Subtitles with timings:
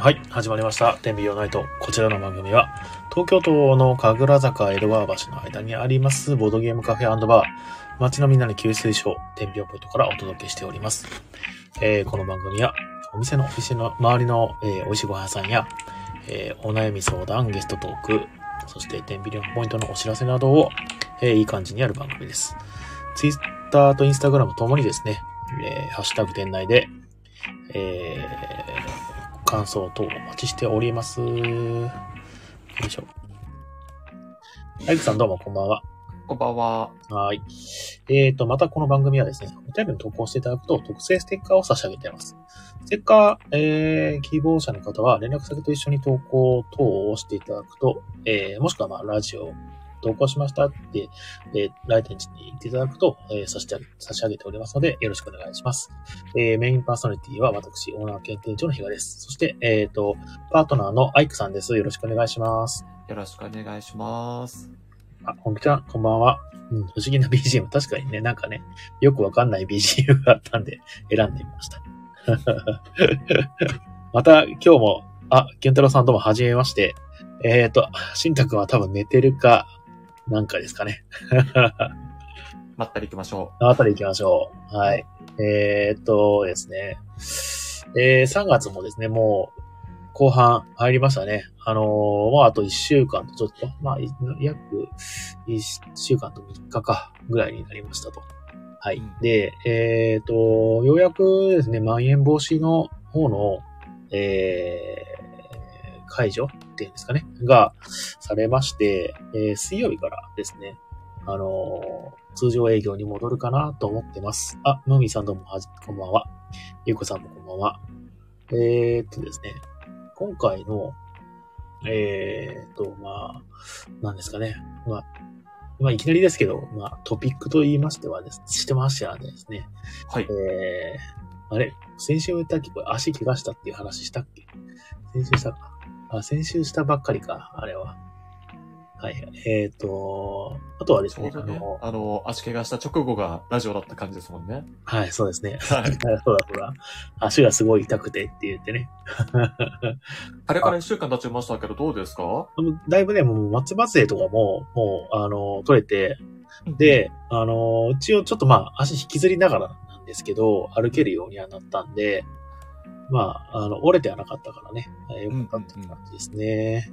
[0.00, 0.94] はい、始まりました。
[1.02, 1.66] 天秤用ナイト。
[1.78, 2.70] こちらの番組は、
[3.10, 7.44] 東京都の神楽坂江戸川橋の間にあります、ボードゲームカフェバー、
[7.98, 11.06] 街のみんなに給水所、天秤ポイントからお届けしております。
[11.82, 12.72] えーこの番組は、
[13.12, 15.68] お店の、お店の周りの、えー美味しいご飯屋さんや、
[16.28, 18.22] えーお悩み相談、ゲストトーク、
[18.68, 20.70] そして天秤ポイントのお知らせなどを、
[21.20, 22.56] えーいい感じにやる番組です。
[23.16, 23.34] ツイッ
[23.70, 25.20] ターとインスタグラムともにですね、
[25.62, 26.88] えーハッシュタグ店内で、
[27.74, 28.99] えー
[29.50, 31.20] 感想等お待ちしております。
[31.20, 31.26] よ
[32.86, 33.04] いしょ。
[34.88, 35.82] アイクさんどうもこんばんは。
[36.28, 36.92] こんばんは。
[37.08, 37.42] はい。
[38.08, 42.36] えーと、またこの番組はですね、お便りに投稿していただくと特製ステッカーを差し上げています。
[42.84, 49.52] ステッカー、えー、希望者の方は連絡先と一緒に投稿等をしていただくと、えー、もしくはまあ、ラジオ、
[50.00, 51.08] 投稿しましたって、
[51.54, 55.90] えー、来店地に言っていただくと、えー差し上げ、差し上げておりますので、よろしくお願いします。
[56.36, 59.20] えー、メインパーソナリティは私、オーナー兼店長の比嘉です。
[59.22, 60.16] そして、えーと、
[60.50, 61.76] パートナーのアイクさんです。
[61.76, 62.84] よろしくお願いします。
[63.08, 64.70] よろしくお願いします。
[65.24, 66.38] あ、こんにちは、こんばんは。
[66.70, 67.68] うん、不思議な BGM。
[67.68, 68.62] 確かにね、なんかね、
[69.00, 70.80] よくわかんない BGM があったんで、
[71.14, 71.82] 選んでみました。
[74.12, 76.94] また、今日も、あ、健太郎さんどうも、はじめまして。
[77.44, 79.66] えっ、ー、と、しんたくんは多分寝てるか、
[80.30, 81.04] なんかですかね。
[82.76, 84.76] まったり行きましょあのあたり行きましょう。
[84.76, 85.04] はい。
[85.38, 86.98] えーっとですね。
[87.98, 89.60] えー、3月もですね、もう、
[90.14, 91.44] 後半入りましたね。
[91.64, 94.08] あのーもうあと1週間とちょっと、まあ、い
[94.40, 94.58] 約
[95.48, 95.60] 1
[95.94, 98.22] 週間と3日か、ぐらいになりましたと。
[98.80, 98.96] はい。
[98.96, 103.58] うんで、えーっと、ようやくですね、まん延防止の方の、
[104.12, 106.48] えー、解除
[106.80, 107.74] っていうんですかね、が
[108.20, 110.78] されまして、えー水曜日からですね、
[111.26, 114.56] あのー通常営業に戻るかなと思ってます。
[114.62, 116.24] あ、のみさんどうもはじ、こんばんは。
[116.86, 117.80] ゆうこさんもこんばんは。
[118.52, 119.56] えー、っとですね、
[120.14, 120.94] 今回の、
[121.86, 123.42] えー、っと、まあ、
[124.00, 124.54] なんですかね。
[124.86, 125.04] まあ、
[125.80, 129.68] まあ、いきなりですけど、まあ、トピックと言いましてはです、してましてはですね、
[130.10, 130.14] う。
[130.14, 130.28] はい。
[130.30, 131.74] えー、あれ？
[131.98, 132.70] 先週言ったっけ？
[132.70, 134.46] これ足怪我したっていう話したっけ？
[135.12, 135.69] 先週したか。
[136.10, 137.96] あ、先週したばっかりか、あれは。
[139.02, 139.28] はい。
[139.46, 144.66] えっ、と、あとはですね、ねあの、、あの、足怪我した直後がラジオだった感じですもんね。
[144.84, 145.58] はい、そうですね。
[145.62, 145.92] はい。
[146.22, 146.74] そうだそうだ。
[147.18, 148.90] 足がすごい痛くてって言ってね。
[150.46, 152.48] あれから一週間経ちましたけど、どうですか？
[152.88, 156.18] だいぶね、もう松葉杖とかも、もう、あの、取れて、、
[156.76, 162.26] で、あの、一応ちょっとまあ、足引きずりながらなんですけど、歩けるようにはなったんで、
[163.10, 166.90] まあ、あの、折れてはなかったからね、えーよかったって感じですね。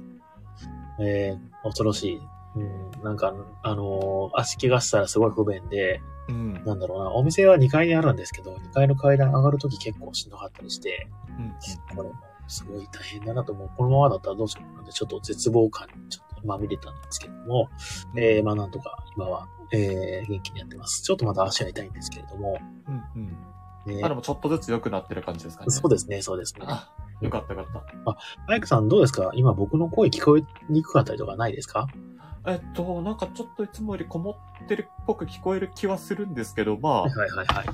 [1.00, 2.20] えー、恐ろしい。
[2.56, 3.32] うん、なんか、
[3.62, 6.34] あの、足怪我したらすごい不便で、うん。
[6.34, 6.64] うん。
[6.64, 11.96] なんだろうな、お店は2階にあるんですけど、2階の階段上がるとき結構しんどかったりして、うん。
[11.96, 12.14] これも
[12.48, 13.70] すごい大変だなと思う。
[13.76, 17.68] このままだったらどうしようかなって、ちょっと絶望感にちょっとまみれたんですけども、
[18.16, 21.02] えー、まあなんとか今は、えー、元気にやってます。
[21.02, 23.22] ちょっとまた足は痛いんですけれども、うん。
[23.22, 23.36] うん。
[23.96, 25.70] ねあ、でもちょっとずつ良くなってる感じですかね。
[25.70, 26.66] そうですね、そうですね。
[26.68, 26.90] あ、
[27.20, 28.52] よかったよかった。
[28.52, 29.30] アイクさんどうですか？
[29.34, 31.88] 今僕の声聞こえにくかったりとかないですか？
[32.46, 37.66] えっと、なんかちょっといつもよりこもってるっぽく聞こえる気はするんですけど、まあはい、はいはいはい。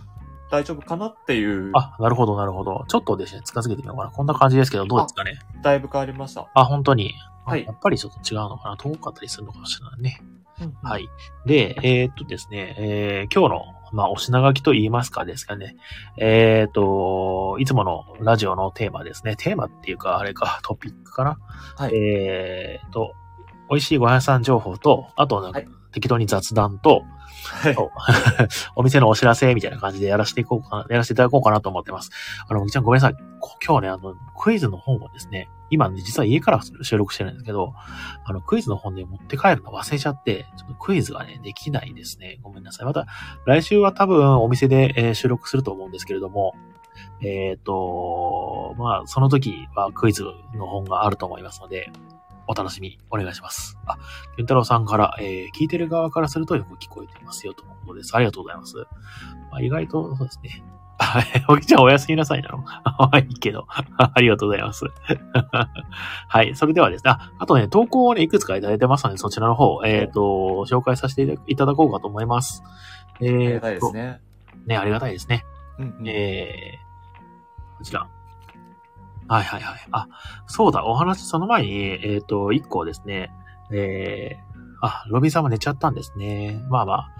[0.50, 2.84] 大丈夫かなっていう、あ、なるほどなるほど。
[2.88, 4.10] ちょっとですね、近づけてみようかな。
[4.10, 5.38] こんな感じですけど、どうですかね？
[5.62, 6.48] だいぶ変わりました。
[6.54, 7.12] あ、本当に。
[7.46, 8.76] はいやっぱりちょっと違うのかな？
[8.76, 10.20] 遠かったりするのかもしれないね。
[10.60, 10.98] うんは。
[10.98, 11.08] い。
[11.46, 15.76] で、えーっとですね、えー今日の、まあ、お品書きと言いますかですかね。
[16.18, 19.36] えーっと、いつものラジオのテーマですね。
[19.36, 21.38] テーマっていうか、あれか、 トピックかな。
[21.76, 21.94] はい。
[21.94, 23.14] えーっと、
[23.70, 27.04] 美味しいご飯屋さん情報と、あとなんかはい、適当に雑談と、
[27.46, 27.76] はい。
[28.74, 32.10] お店のお知らせみたいな感じでやらせていこうかな、やらせていただこうかなと思ってます。
[32.48, 33.16] あの、むぎちゃんごめんなさい。
[33.40, 37.74] こ今日ね、あの、クイズの本をですね、今ね、実は家から収録してるんですけど、
[38.24, 42.38] あの、クイズの本で持って帰るの忘れちゃって、ちょっとクイズがね、できないですね。
[42.42, 42.86] ごめんなさい。
[42.86, 43.06] また、
[43.44, 46.54] 来週は多分お店で、え収録すると思うんですけれども、
[47.20, 50.24] えっ、と、まあ、その時はクイズ
[50.54, 51.90] の本があると思いますので、
[52.46, 53.78] お楽しみお願いします。
[53.86, 53.96] あ、
[54.36, 58.14] 健太郎さんから、えー聞いてる側からするとよく聞こえていますよとのことです。
[58.14, 58.76] ありがとうございます。
[59.50, 60.62] まあ、意外と、そうですね。
[61.14, 62.64] あ、おぎちゃんおやすみなさいなの。
[63.18, 63.66] いいけど。
[63.96, 64.84] ありがとうございます。
[66.28, 66.54] はい。
[66.56, 67.10] それではですね。
[67.10, 70.20] あ、あとね、投稿をね、いくつかいただいてますので、そちらの方、えっ、と、
[70.68, 72.62] 紹介させていただこうかと思います。
[73.20, 74.20] えーありがたいですね。
[74.66, 75.44] ね、ありがたいですね。
[75.78, 76.08] うんうん。
[76.08, 78.08] えー、こちら。
[79.26, 79.78] はいはいはい。
[79.92, 80.08] あ、
[80.46, 81.72] そうだ、お話、その前に、
[82.02, 83.30] えっ、と、一個ですね、
[83.70, 86.62] えー、あ、ロビンさんも寝ちゃったんですね。
[86.68, 87.10] まあまあ、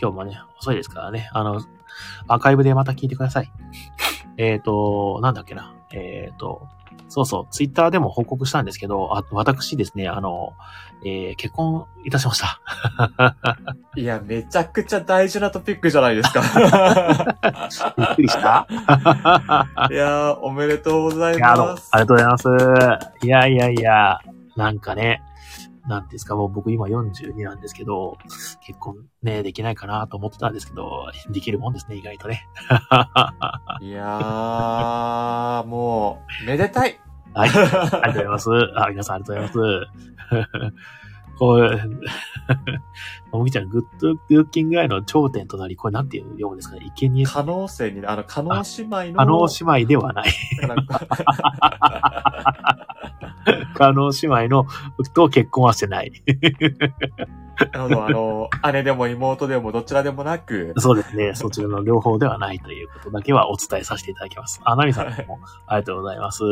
[0.00, 1.28] 今日もね、遅いですからね。
[1.32, 1.60] あの、
[2.28, 3.52] アーカイブでまた聞いてください。
[4.36, 5.74] えっ、と、なんだっけな。
[5.92, 6.66] えっ、と、
[7.08, 10.54] そうそう、ツイッターでも報告したんですけど、あ私ですね、あの、
[11.04, 12.60] えー結婚いたしました。
[13.96, 16.40] いや、めちゃくちゃ大事なトピックじゃないですか。
[17.98, 18.66] びっくりした？
[19.90, 21.90] いやー、おめでとうございます。
[21.98, 22.48] りがとうございます。
[23.22, 24.18] いやいやいや、
[24.56, 25.22] なんかね、
[25.88, 28.16] なんですか、もう僕今42なんですけど、
[28.64, 32.46] 結婚ね、できないかなと思ってたんですけど、できるもんですね、意外とね。
[33.80, 37.00] いやー、もう、めでたい。
[37.34, 38.50] はい、ありがとうございます。
[38.76, 39.88] あ、皆さんありがとうございます。
[41.38, 41.60] こう、
[43.32, 46.92] もみきちゃん、グッドルッキングアイの頂点となり、これなんていう読むんですかね？
[46.94, 50.30] 生贄可能性に、あの、可能姉妹の、可能姉妹ではない。
[53.46, 54.66] なんか可能姉妹の
[55.14, 56.12] と結婚はしてない。
[57.72, 61.34] なるほど、あの、姉でも妹でもどちらでもなく、そうですね。
[61.34, 64.60] そちらの両方ではないということだけはお伝えさせていただきます。
[64.64, 66.42] あ、ナミさんも ありがとうございます。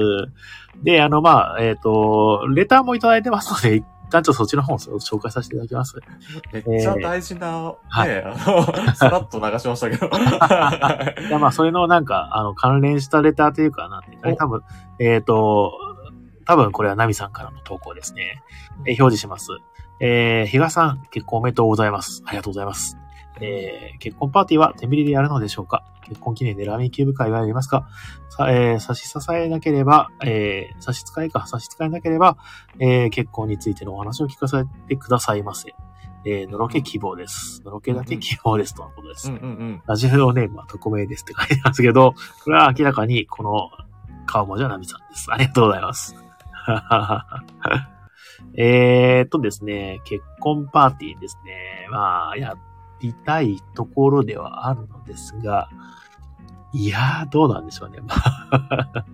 [0.82, 5.96] で、あの、まあ、えっ、と、レターもいただいてますので、一旦ちょっとそっちの方を紹介させていただきます。
[6.52, 8.64] めっちゃ大事な、はいね、あの、
[8.94, 10.06] さらっと流しましたけど。
[10.06, 14.62] いや、まあ、それのなんか、あの、関連したレターというか、なんていうかね、お多分、
[14.98, 15.72] えっ、と、
[16.50, 18.42] 多分これはナミさんからの投稿ですね。
[18.84, 19.50] えー表示します。
[20.00, 22.24] えー、比嘉さん、結婚おめでとうございます。
[22.26, 22.98] ありがとうございます。
[23.40, 25.84] えー、結婚パーティーは手びりでやるのでしょうか？
[26.02, 27.86] 結婚記念でラーメンキューブ会はやりますか？
[28.30, 32.36] さ、えー、差し支えなければ、えー、差し支えか、差し支えなければ、
[32.80, 35.72] えー、結婚についてのお話を聞かせてくださいませ。
[36.24, 37.62] えー、のろけ希望です。
[37.64, 38.74] のろけだけ希望です。
[38.74, 39.30] とのことです。
[39.30, 39.82] うん。
[39.86, 43.70] ラジオネームは匿名ですって書いてますけど、これは明らかにこの
[44.26, 45.30] 顔文字はナミさんです。
[45.30, 46.16] ありがとうございます。
[48.54, 51.86] えーっとですね、結婚パーティーですね。
[51.90, 52.54] まあ、や
[53.00, 55.68] りたいところではあるのですが、
[56.72, 57.98] いやー、どうなんでしょうね。
[58.00, 58.14] ま
[58.52, 59.04] あ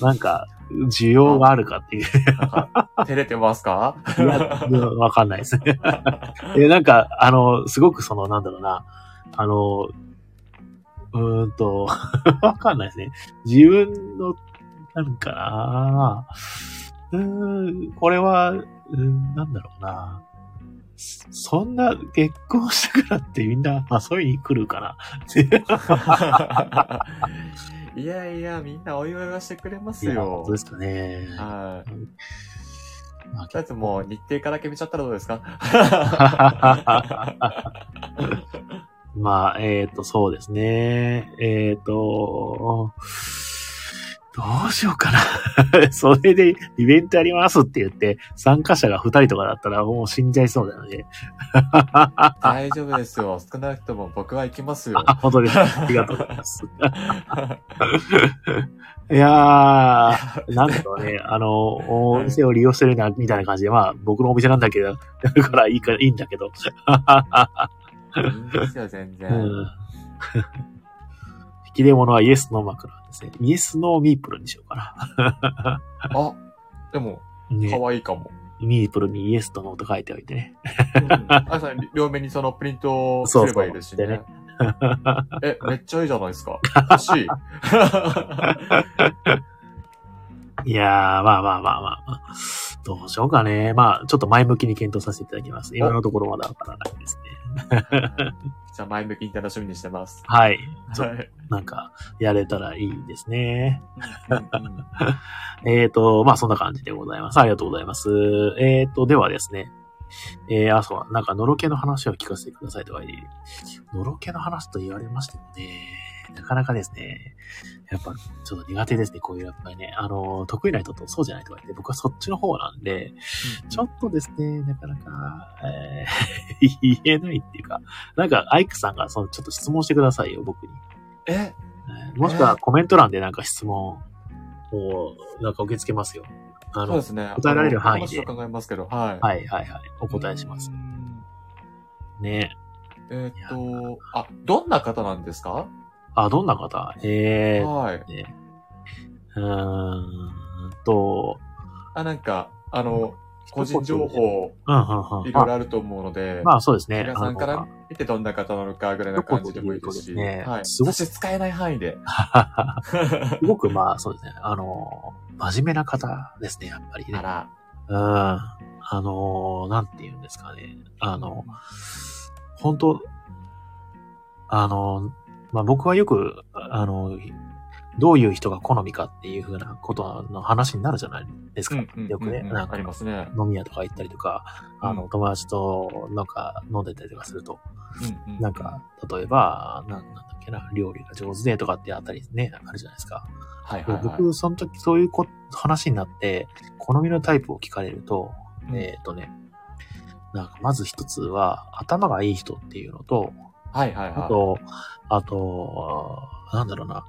[0.00, 0.46] なんか、
[0.88, 2.04] 需要があるかっていう。
[2.98, 3.96] 照れてますか？
[4.18, 4.38] いや、
[4.98, 5.80] わかんないですね。
[6.56, 8.84] で、なんか、あの、すごくその、なんだろうな、
[9.36, 9.88] あの、
[11.12, 11.86] うーんと、
[12.42, 13.10] わかんないですね。
[13.44, 14.34] 自分の、
[14.94, 16.26] なんかな、
[17.12, 20.22] うーん、これは、うーん、なんだろうな。
[20.96, 24.96] そそんな結婚したからってみんな遊びに来るかな。
[27.96, 30.52] いやいや、みんなお祝いはしてくれますよ本当。
[30.52, 31.26] ですかね。
[31.38, 31.90] はい。
[33.34, 35.40] まあだってもう日程から決めちゃったらどうですか？
[39.16, 41.32] まあ、えっ、と、そうですね。
[41.40, 42.92] えっ、と、
[44.32, 45.18] どうしようかな。
[45.90, 51.04] それでイベントやりますって言って、参加者が2人とかだったらもう死んじゃいそうだよね。
[52.40, 53.40] 大丈夫ですよ。
[53.52, 55.02] 少なくとも僕は行きますよ。
[55.04, 55.58] あ、本当です。
[55.58, 56.64] ありがとうございます。
[59.10, 61.18] いやー、なんだろうね。
[61.24, 64.96] あの、お店を利用してるな、みたいな感じで、まあ、僕のお店なんだけど、
[65.34, 66.46] だからいいか、いいんだけど。
[66.46, 69.28] いいんですよ、全然。
[69.32, 69.66] うん。
[71.66, 73.32] 引き出物はイエスノーマクロですね。
[73.40, 75.80] イエスノーミープルにしようかな。
[76.14, 76.34] あ、
[76.92, 78.30] でも、ね可愛いかも。
[78.60, 80.54] ミープルにイエスとノーと書いておいてね。
[80.94, 84.40] うんあさん両面にそのプリントを すればいいですしそうねそう。
[85.42, 86.60] え、めっちゃいいじゃないですか。
[86.90, 87.26] 欲しい。
[90.66, 92.20] いやー、まあまあまあまあまあ。
[92.84, 93.72] どうしようかね。
[93.72, 95.76] まあ、ちょっと前向きに検討させていただきます。
[95.76, 97.39] 今のところまだわからないですね。
[98.72, 100.22] じゃあ前向きに楽しみにしてます。
[100.26, 100.58] はい。
[100.96, 101.30] はい。
[101.48, 103.82] なんか、やれたらいいですね。
[105.66, 107.38] えーと、まあそんな感じでございます。
[107.38, 108.08] ありがとうございます。
[108.58, 109.70] えーと、ではですね。
[110.48, 113.16] えー、あ、そう、なんか、のろけの話を聞かせてくださいとか言
[113.94, 113.96] う。
[113.96, 117.34] のろけの話と言われましてもね、なかなかですね、
[117.90, 119.92] やっぱ、ちょっと苦手ですね、こういうやっぱりね。
[119.96, 123.12] あの、得意な人とそうじゃないとか言って、僕はそっちの方なんで、
[123.68, 127.80] ちょっとですね、なかなか、えー 言えないっていうか、
[128.16, 130.72] なんか、アイクさんが、その、ちょっと質問してくださいよ、僕に。
[131.26, 133.98] え、えーもしくはコメント欄でなんか質問
[134.72, 136.24] を、なんか受け付けますよ。
[136.72, 137.32] あのそうで、すね。
[137.34, 139.20] 答えられる範囲で考えますけど、はい。
[139.20, 139.82] はいはいはい。
[140.00, 140.74] お答えしますう。
[140.74, 141.22] ん
[142.20, 142.56] ね。
[143.10, 145.66] えーっと、あ、どんな方なんですか？
[146.14, 146.94] あ、どんな方？
[147.02, 147.98] えはい。
[148.00, 148.34] ー、ね。
[149.36, 150.30] うーん
[150.84, 151.38] と、
[151.94, 153.14] あ、なんか、あの、
[153.52, 155.28] 個人情報、うんうんうん。
[155.28, 157.02] いろいろあると思うので、まあそうですね。
[157.02, 160.64] 皆さんから見てどんな方なのかぐらいな感じでもいいですし、はい。
[160.64, 161.98] すごく差し支えない範囲で。
[163.40, 164.34] すごくまあそうですね。
[164.42, 167.18] あの、真面目な方ですね、やっぱりね。
[167.18, 167.48] あら。
[167.88, 168.60] うん。
[168.92, 170.76] あの、なんて言うんですかね。
[171.00, 171.44] あの、
[172.60, 173.00] 本当
[174.48, 175.10] あの、
[175.52, 177.18] まあ僕はよく、あの、
[177.98, 181.76] どういう人が好みかっていう風なことの話になるじゃないですか。
[181.76, 183.28] よくね、なんかありますね。
[183.38, 184.44] 飲み屋とか行ったりとか、
[184.80, 187.58] あの、うん友達となんか飲んでたりとかすると、
[188.26, 193.26] うんうんなんか、例えば、なんなんだっけな、料理が上手でとかってあったりね、あるじゃないですか。
[193.64, 194.02] はいはいはい。
[194.04, 198.32] 僕、その時そういうこ話になって、好みのタイプを聞かれると、
[198.68, 199.32] うんえっ、とね、
[200.32, 203.32] なんかまず一つは、頭がいい人っていうのと、
[203.72, 204.14] はいはいはい。
[204.24, 204.58] あと、
[205.08, 207.04] あと、なんだろうな、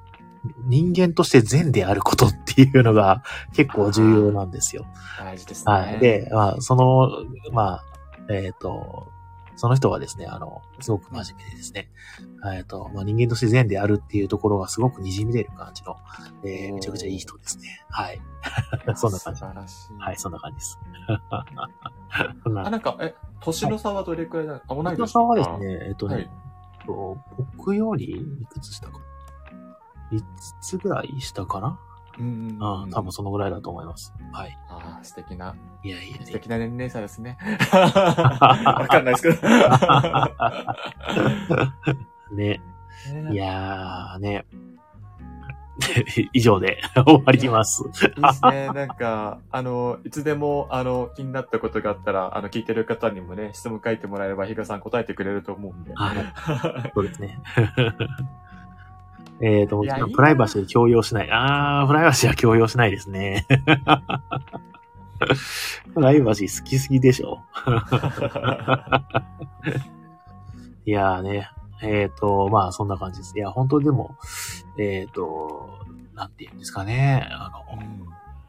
[0.65, 4.85] 人間として善であることっていうのが結構重要なんですよ。
[5.19, 5.73] 大事ですね。
[5.73, 5.99] はい。
[5.99, 7.09] で、まあ、その、
[7.51, 7.83] まあ、
[8.29, 9.11] えっ、と、
[9.55, 11.91] その人はですね、あの、すごく真面目でですね、
[12.55, 15.97] えっ、と、まあ、人間として善であるっていうところがすごく滲み出る感じの、
[16.43, 17.85] えーめちゃくちゃいい人ですね。
[17.89, 18.19] はい。
[18.95, 19.45] そんな感じ素。
[19.45, 19.93] 晴らしい。
[19.99, 20.79] はい、そんな感じです。
[21.29, 26.29] あ、なんか、え、年の差はどれくらいなの、あ、同い松田年さんはですね、えっ、とね、はい
[26.85, 27.17] と
[27.57, 28.99] 僕よりいくつ下か
[30.11, 30.23] ?5
[30.61, 31.79] つぐらい下かな？
[32.19, 34.13] うんうん、多分そのぐらいだと思います。
[34.33, 34.57] はい。
[34.69, 37.37] ああ、素敵な、いやいやい素敵な年齢差ですね。
[37.71, 39.47] わかんないですけど。
[39.47, 40.29] や。
[42.35, 42.61] ね。
[43.29, 44.45] いいやーね。
[46.33, 47.83] 以上で 終わります。
[47.83, 48.67] いいですね。
[48.67, 55.93] なんか、あの、いつでも、あの、気になったことがあったら、あの、聞いてる方にもね、質問書いてもらえれば、比嘉さん答えてくれると思うんで。
[55.93, 56.33] はい。
[56.93, 57.39] そうですね。
[59.43, 59.83] えっと、
[60.13, 61.29] プライバシー強要しない。
[61.31, 63.47] あー、プライバシーは強要しないですね。
[65.93, 67.39] プライバシー好きすぎでしょ。
[70.85, 71.49] いやーね。
[71.83, 73.33] えっ、と、まあ、そんな感じです。
[73.37, 74.15] いや、本当にでも、
[74.77, 75.79] えっ、と、
[76.13, 77.27] なんていうんですかね。
[77.31, 78.01] あの、うん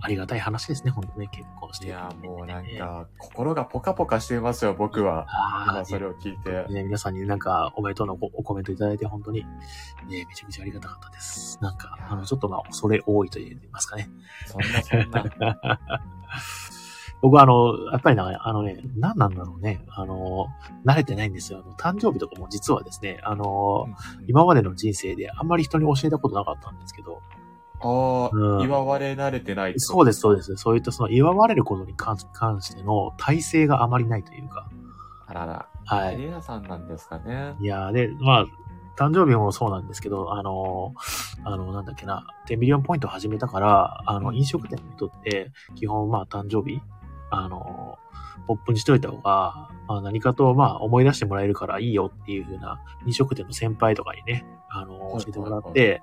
[0.04, 1.86] ありがたい話ですね、本当ね、結婚して。
[1.86, 5.26] いや、もうなんか、心がポカポカしていますよ、僕は。
[5.28, 6.66] ああ、今それを聞いて。
[6.72, 11.56] ね、皆さんになんかおめでとうのおおコメントいただいて本当に、ね、めちゃくちゃありがたかったです。
[11.62, 14.10] なんか、あの、ちょっとまあ、恐れ多いと言いますかね。
[14.46, 15.80] そんなそんな。
[17.22, 19.80] 僕はあの、やっぱりなあのね、何なんだろうね。
[19.88, 20.48] あの、
[20.84, 21.62] 慣れてないんですよ。
[21.64, 23.86] あの、誕生日とかも実はですね、あの、
[24.26, 27.22] 今までの人生であんまり人に教えたことなかったんですけど、
[27.80, 29.74] ああ、うん祝われ慣れてない。
[29.76, 30.56] そうです、そうです。
[30.56, 34.68] そういったその祝われることに関関しての体制があまりないというか、
[35.26, 35.68] あらら。
[35.84, 36.20] はい。
[36.20, 37.54] レアさんなんですかね。
[37.60, 38.46] いやーで、まあ、
[38.96, 46.80] 誕生日もそうなんですけど、あのーあの、なんだっけな、10ミリオンポイント始めたから、あの、うん飲食店にとって、基本、まあ、誕生日、
[47.32, 48.02] あのー
[48.46, 56.02] ポップにしといた方が、まあ、何かと、まあ、思い出してもらえるからいいよっていう風な、飲食店の先輩とかにね、あの教えてもらって、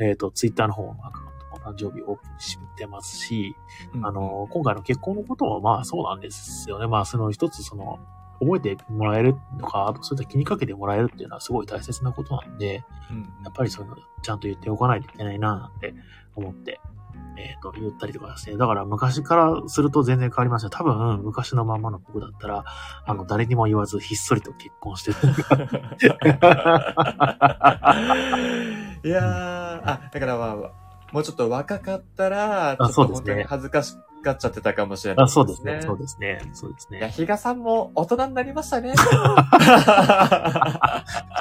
[0.00, 3.56] えっ、と、ツイッターの方のアカウントも誕生日オープンしてますし、
[4.02, 6.86] あの、今回の結婚のこともまあそうなんですよね。
[6.86, 7.98] まあその一つその、
[8.38, 15.94] 覚えてもらえるとか、あとそういった気にかけてもらえるっていうのはすごい大切なことなんで、うん、やっぱりそういうのちゃんと言っておかないといけないなって
[16.34, 16.80] 思って、
[17.38, 20.70] えっ、と、言ったりとかして、だから昔からすると全然変わりました。
[20.70, 22.64] 多分昔のまんまの僕だったら、
[23.06, 25.16] あの、誰にも言わずひっそりと結婚してる。
[29.04, 29.26] いやー、
[29.84, 30.56] あ、だからまあ、
[31.12, 35.80] もうちょっと若かったら、ちょっと本当に恥ずかしがっちゃってたかもしれないあそうですね。
[35.82, 36.40] そうですね。
[36.52, 37.12] そうですいや、ね。
[37.12, 38.94] 比嘉さんも大人になりましたね。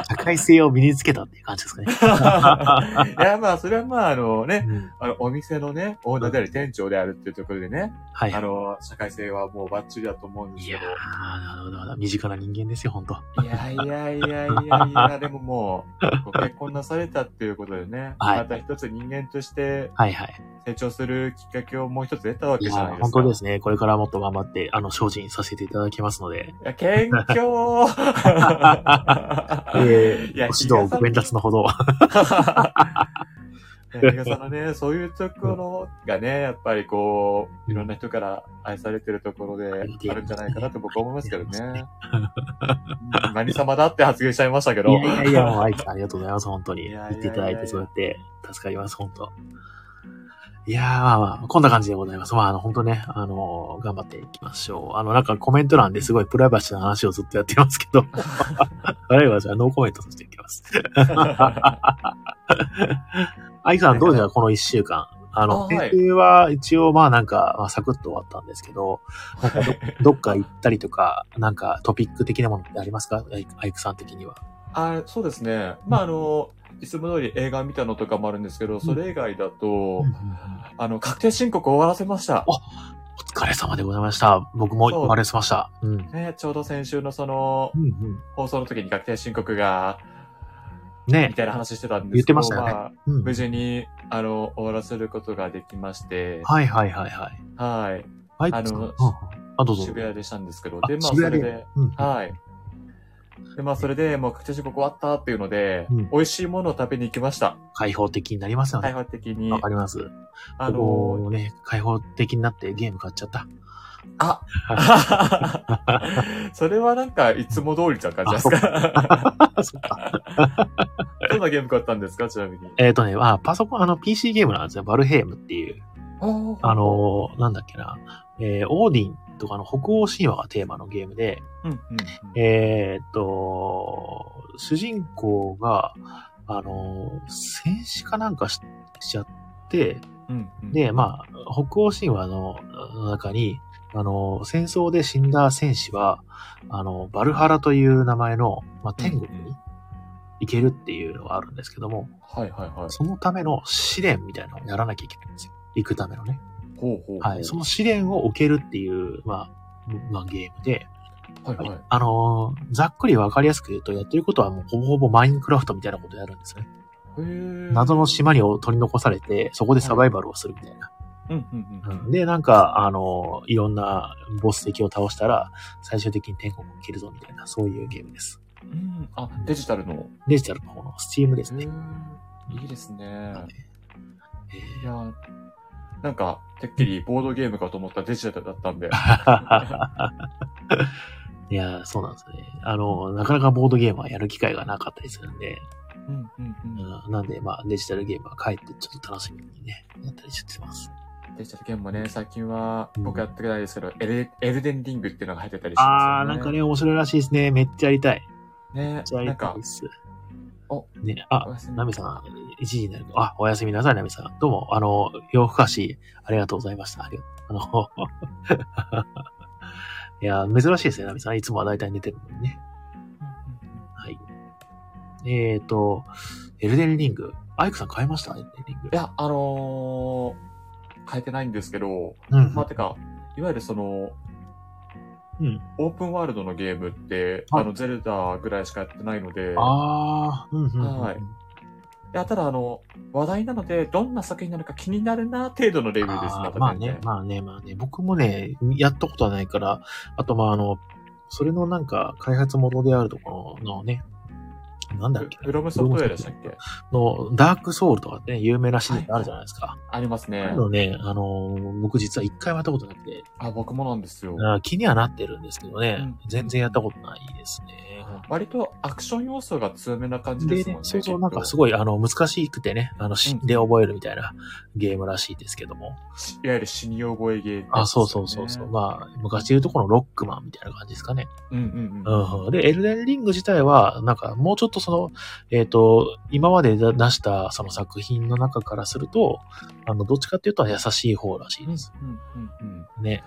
[0.08, 1.88] 社会性を身につけたっていう感じですかね。
[3.20, 8.34] いや、まあ、それはまあ、あのね、うんあの、お店のね、オーナーであり店長であるっていうところでね、はい。
[8.34, 10.92] あの、社会性はもうバッチリだと思うんですいやけど。
[10.92, 11.98] ー、なるほど。
[11.98, 20.42] 身近な人間ですよ、本当いやいやいやいやいや、 でももう、ご結婚なされたっていうことでね、はいまた一つ人間としてはいはい。
[20.66, 23.06] 成長するきっかけをもう一つ得たわけいやー、じゃないですか。
[23.06, 23.60] 本当ですね。
[23.60, 27.42] これからもっと頑張って、あの、精進させていただきますので、いや、謙虚
[29.76, 31.66] えー、いやご指導ご鞭達のほど。
[34.00, 41.86] 比嘉さんのね、そういうところがね、やっぱりこう、いろんな人から愛されてるところであるんじゃないかなと僕は思いますけどね。
[42.14, 42.30] うん
[43.34, 44.90] 何様だって発言しちゃいましたけど。
[44.90, 46.90] いやいやいや、もう、愛さんありがとうございます、本当に。
[46.90, 48.20] 言っていただいて、そうやって、
[48.52, 49.32] 助かります、本当
[50.68, 52.34] いやー、まあまあ、こんな感じでございます。
[52.34, 54.98] まあ、あの、本当ね、あの、頑張っていきましょう。
[54.98, 58.10] あの、なんかコメント欄ですごいプライバシーの話をずっとやってますけど、プ
[59.14, 60.64] ライバシーはノーコメントさせていきます。
[63.64, 65.08] 愛さん、どうですか、この一週間？
[65.38, 69.02] あの、あはい先週は一応まあなんか、まあ、サクッと終わったんですけど、
[69.44, 73.24] なんかど どっか行ったりとか、なんかトピック的なものってありますか？
[73.32, 74.36] アイアイクさん的には。
[74.76, 75.76] あそうですね。
[75.88, 76.50] まあ、あの、
[76.82, 80.04] いつも通り映画見たのとかもあるんですけど、それ以外だと、
[80.78, 82.46] あの、確定申告終わらせました。
[82.48, 84.50] お疲れ様でございました。
[84.54, 85.72] 僕もそう終わらせました。
[85.82, 85.98] うん。
[86.12, 88.20] ね、ちょうど先週のその、うんうん。
[88.36, 89.98] 放送の時に確定申告が
[91.08, 91.36] ねみ。
[91.36, 93.24] たいな話してたん言っですけど、てましたよねまあ、うん。
[93.24, 97.40] 無事に、あの、終わらせることができまして、はいはいはいはい。
[97.56, 98.06] はい。
[98.38, 98.54] はい。
[98.54, 98.92] あのうんうん
[99.58, 99.84] あ、どうぞ。
[99.84, 101.90] 渋谷でしたんですけど、あで、まあ、それで、うん。
[101.92, 102.34] はい。
[103.56, 107.58] で、まあ、それで、もう確定申告終わったっていうので、うん美味しいものを食べに行きました。
[107.74, 109.00] 開放的になりますよ開ね。
[109.00, 109.60] 放的にわ。
[109.60, 110.10] かります。
[110.58, 113.48] あのこうね、開放的になってゲーム買っちゃった。
[114.20, 114.42] あ
[116.54, 120.70] それはなんか、いつも通りじゃん感じですかそっか。
[121.30, 122.70] どんなゲーム買ったんですかちなみに。
[122.78, 124.84] えっ、とね、まあ、パソコン、あの、PC ゲームなんですよ。
[124.84, 125.82] バルヘイムっていう。
[126.22, 126.26] あ
[126.76, 127.98] のーなんだっけな。
[128.40, 131.80] えーオーディンとかの北欧神話がテーマのゲームで、うんうんうん、
[132.36, 135.94] えーっと、主人公が、
[136.48, 138.60] あのー戦死かなんかし
[139.00, 139.28] しちゃっ
[139.70, 140.00] て、
[140.30, 142.60] うんうん、で、まあ、北欧神話の
[143.10, 143.60] 中に、
[143.94, 146.22] あの、戦争で死んだ戦士は、
[146.70, 149.56] あの、バルハラという名前の、まあ、天国うんうんに
[150.42, 152.90] 行けるっていうのがあるんですけども、はいはいはい。
[152.90, 155.54] そのための試練みたいなのをやらなきゃいけないんですよ。
[155.76, 156.40] 行くためのね。
[156.78, 157.44] ほうほうはい。
[157.44, 159.50] その試練を受けるっていう、ま
[159.88, 160.88] あ、まあ、ゲームで、
[161.44, 161.80] はいはい。
[161.90, 166.68] あのーざっくりわかりやすく言うと、やってることはもうほぼほぼマインクラフトみたいなことをやるんですね。
[167.72, 170.92] 謎の島に取り残されて、そこでサバイバルをするみたいな。
[171.30, 172.00] うんうんうん。
[172.06, 175.52] うんで、なんか、あの、いろんなボス敵を倒したら、
[175.82, 178.42] 最終的に天国を切るぞみたいな、そういうゲームです。
[178.64, 180.08] うん、あ、デジタルの。
[180.28, 181.68] デジタルの方のスチームですね。
[182.50, 183.34] いいですね。
[184.54, 185.14] えいやー
[186.06, 188.90] なんか、てっきりボードゲームかと思ったらデジタルだったんで。
[188.90, 190.10] ー
[191.50, 192.48] いやー、そうなんですね。
[192.64, 195.60] あの、なかなかボードゲームはやる機会がなかったりするんで、
[196.08, 196.80] うんうんうん。
[197.06, 200.92] うんなんで、まあ、デジタルゲームは帰ってちょっと楽しみにね、やったりしてます。
[201.36, 206.04] デジタルゲームもね、最近はうん僕やってないですけど、エルエルデンリングっていうのが入ってたりしますよね。
[206.22, 207.50] あー、なんかね、面白いらしいですね。
[207.50, 208.22] めっちゃやりたい。
[208.76, 209.90] ねめっちゃやなんかりたいで、す。
[210.70, 212.24] お、ね、あナミさん、
[212.62, 214.40] 1時になると、あ、おやすみなさい、ナミさん。
[214.40, 217.04] どうも、あの、夜更かし、ありがとうございました。
[217.04, 217.90] ありがあの、
[220.22, 221.38] いや、珍しいですね、ナミさん。
[221.38, 222.60] いつもは大体寝てるのにね。
[223.96, 224.18] はい。
[225.26, 226.04] えーと、
[226.60, 227.34] エルデンリング。
[227.58, 228.36] アイクさん買いました？
[228.38, 228.90] エルデンリング。
[228.92, 232.54] いや、あのー、変えてないんですけど、うん。
[232.54, 232.96] まあ、てか、
[233.38, 234.12] いわゆるその、
[235.42, 235.62] うん。
[235.78, 241.00] オープンワールドのゲームって、はいあの、ゼルダぐらいしかやってないので、あー、うん、うんうん。
[241.02, 241.18] はい
[242.16, 246.36] いや、ただあの、話題なので、どんな作品なのか気になるな、程度のレベルです。
[246.58, 247.76] まあね、まあね、まあね。
[247.76, 249.82] 僕もね、やったことはないから、
[250.16, 250.78] あとまああの、
[251.28, 254.02] それのなんか、開発元であるところのね、
[254.98, 255.38] なんだっけ？
[255.44, 256.56] フロムソフトウェアでしたっけ？
[256.94, 259.78] の、ダークソウルとかってね、有名なシリーズあるじゃないですか。
[259.92, 260.56] ありますねあ。
[260.56, 264.38] のね、あのー、僕実は一回もやったことなくて、あ、僕もなんですよ。
[264.64, 267.85] 気にはなってるんですけどね、うん全然やったことないですね。
[268.30, 271.58] 割とアクション要素が強めな感じでですもんね。、ねそうそう、なんかすい。
[271.58, 274.34] ごい、あの、難しくてね、あの、死んでうん覚えるみたいな
[274.76, 275.96] ゲームらしいですけども。
[276.44, 278.68] いわゆる死に覚えゲーム、あ、そうそうそうそう。。
[278.68, 281.28] まあ、昔で言うとこのロックマンみたいな感じですかね。
[281.52, 282.46] うんうんうん。
[282.46, 282.52] うん。
[282.52, 285.12] で、エルデンリング自体は、なんか、もうちょっとその、
[285.52, 289.40] えっ、と、今まで出したその作品の中からすると、
[289.86, 291.94] あの、どっちかっていうと優しい方らしいうんです。
[292.02, 293.04] うんうんうん。
[293.04, 293.24] ね。